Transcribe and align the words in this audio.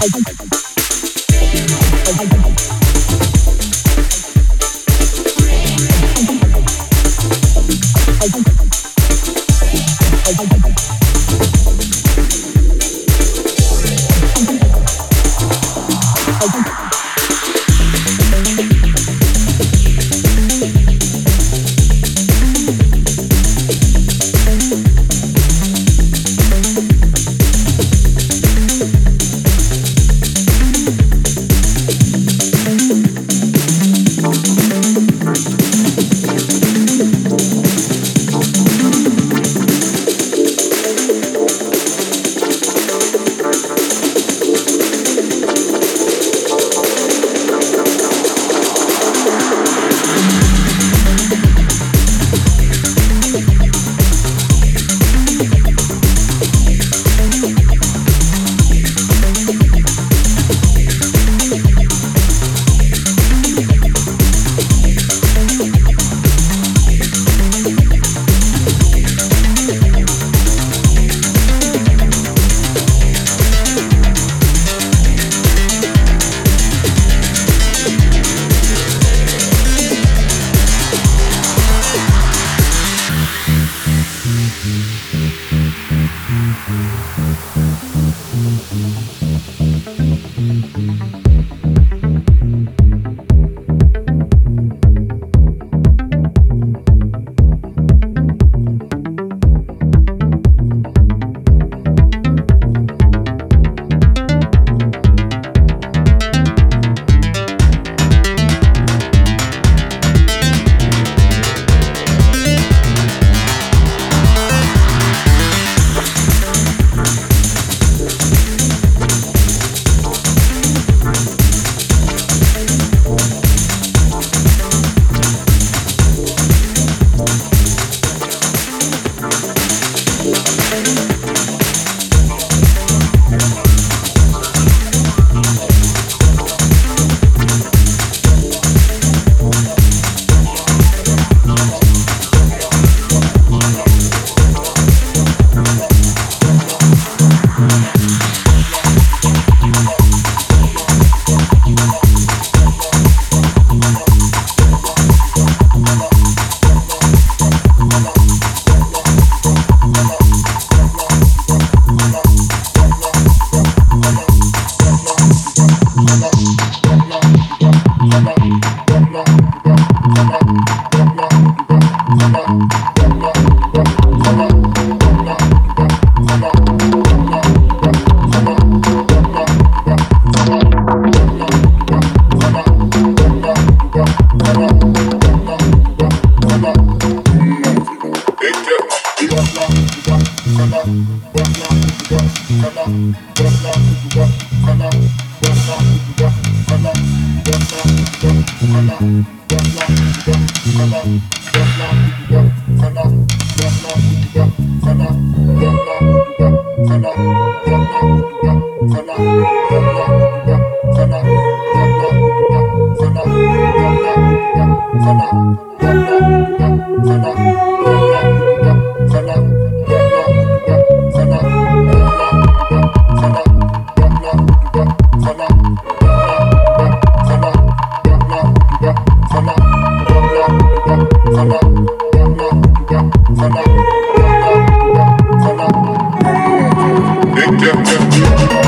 Thank 0.00 0.37
Yeah. 237.60 237.72
down, 237.72 238.10
down. 238.10 238.67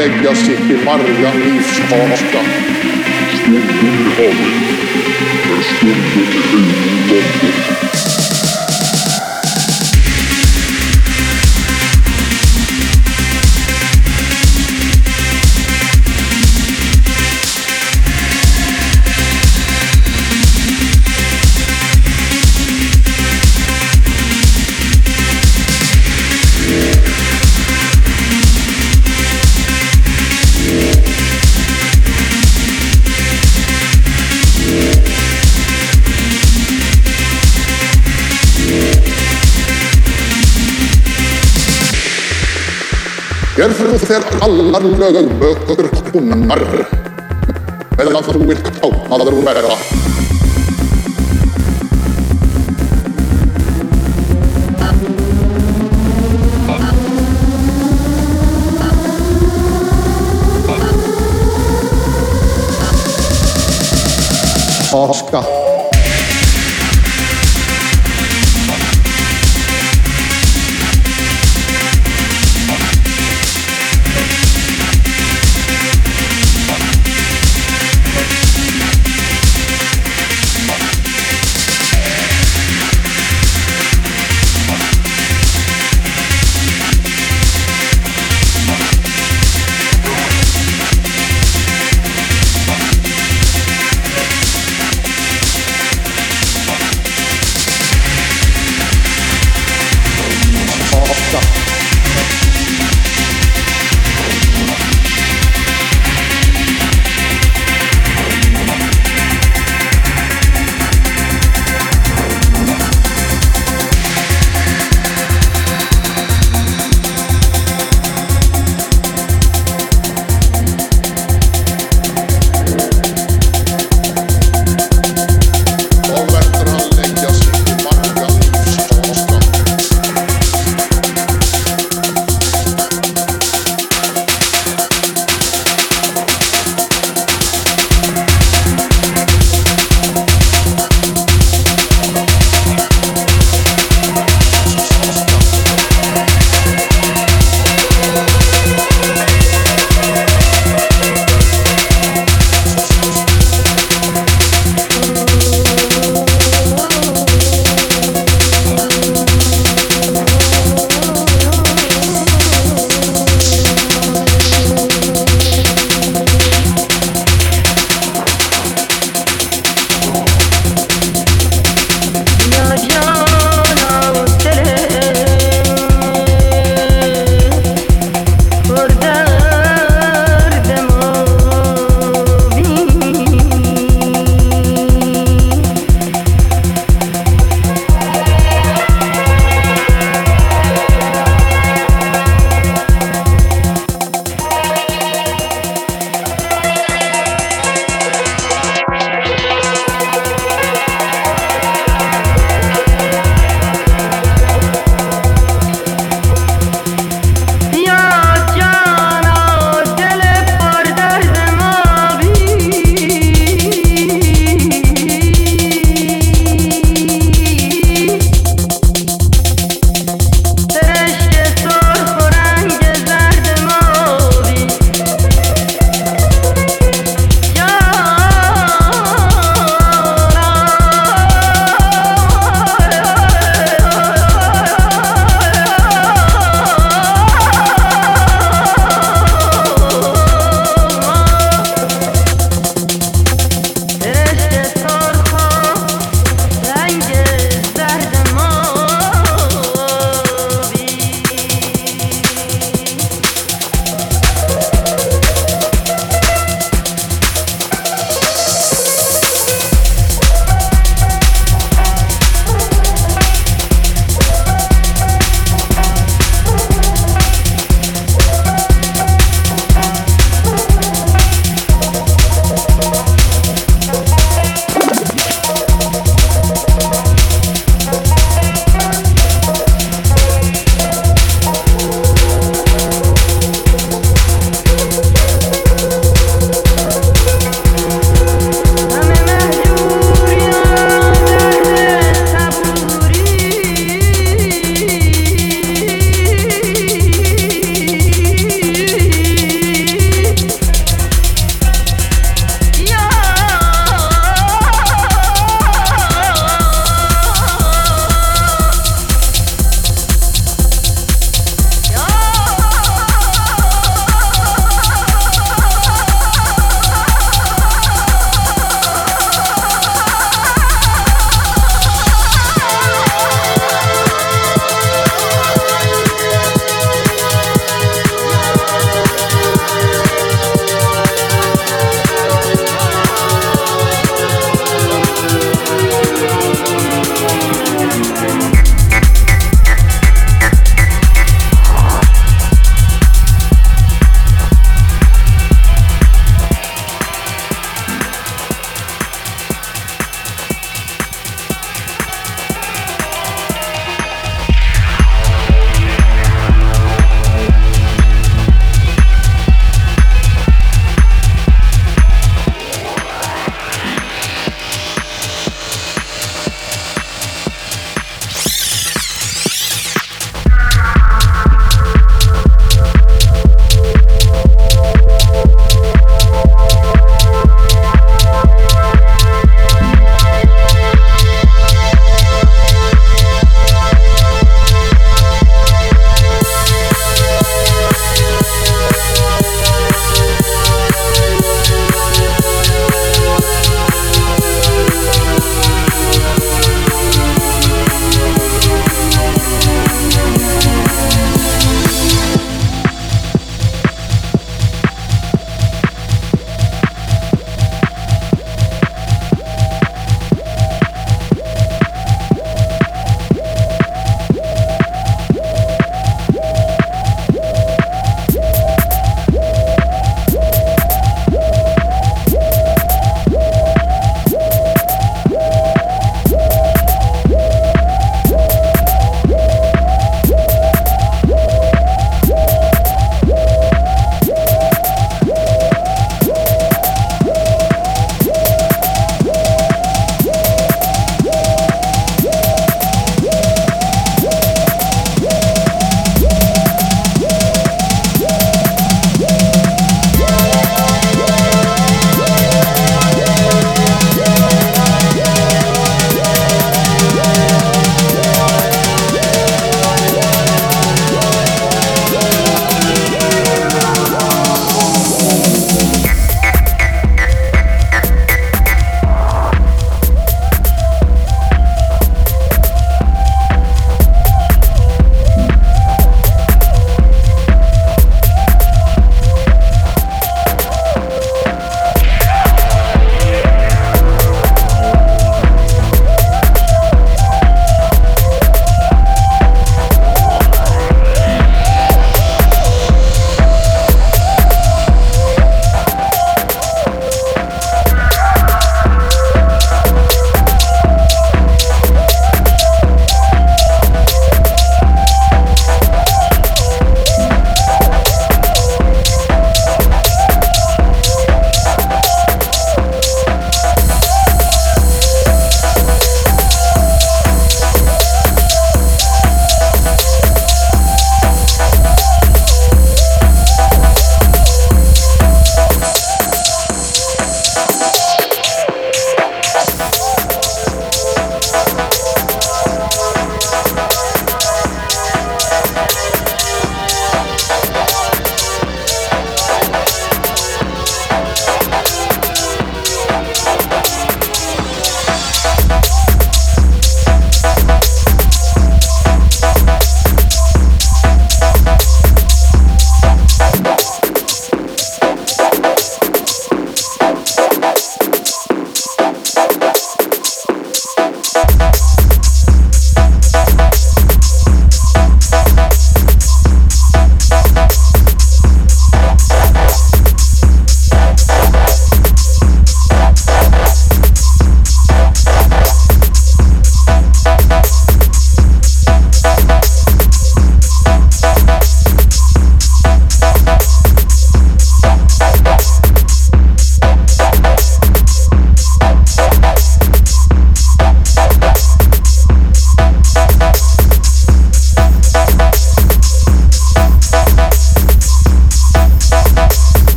Leg 0.00 0.22
Justin 0.24 0.56
Gilmar 0.68 1.00
Hadi 44.72 44.84
birader. 44.96 45.24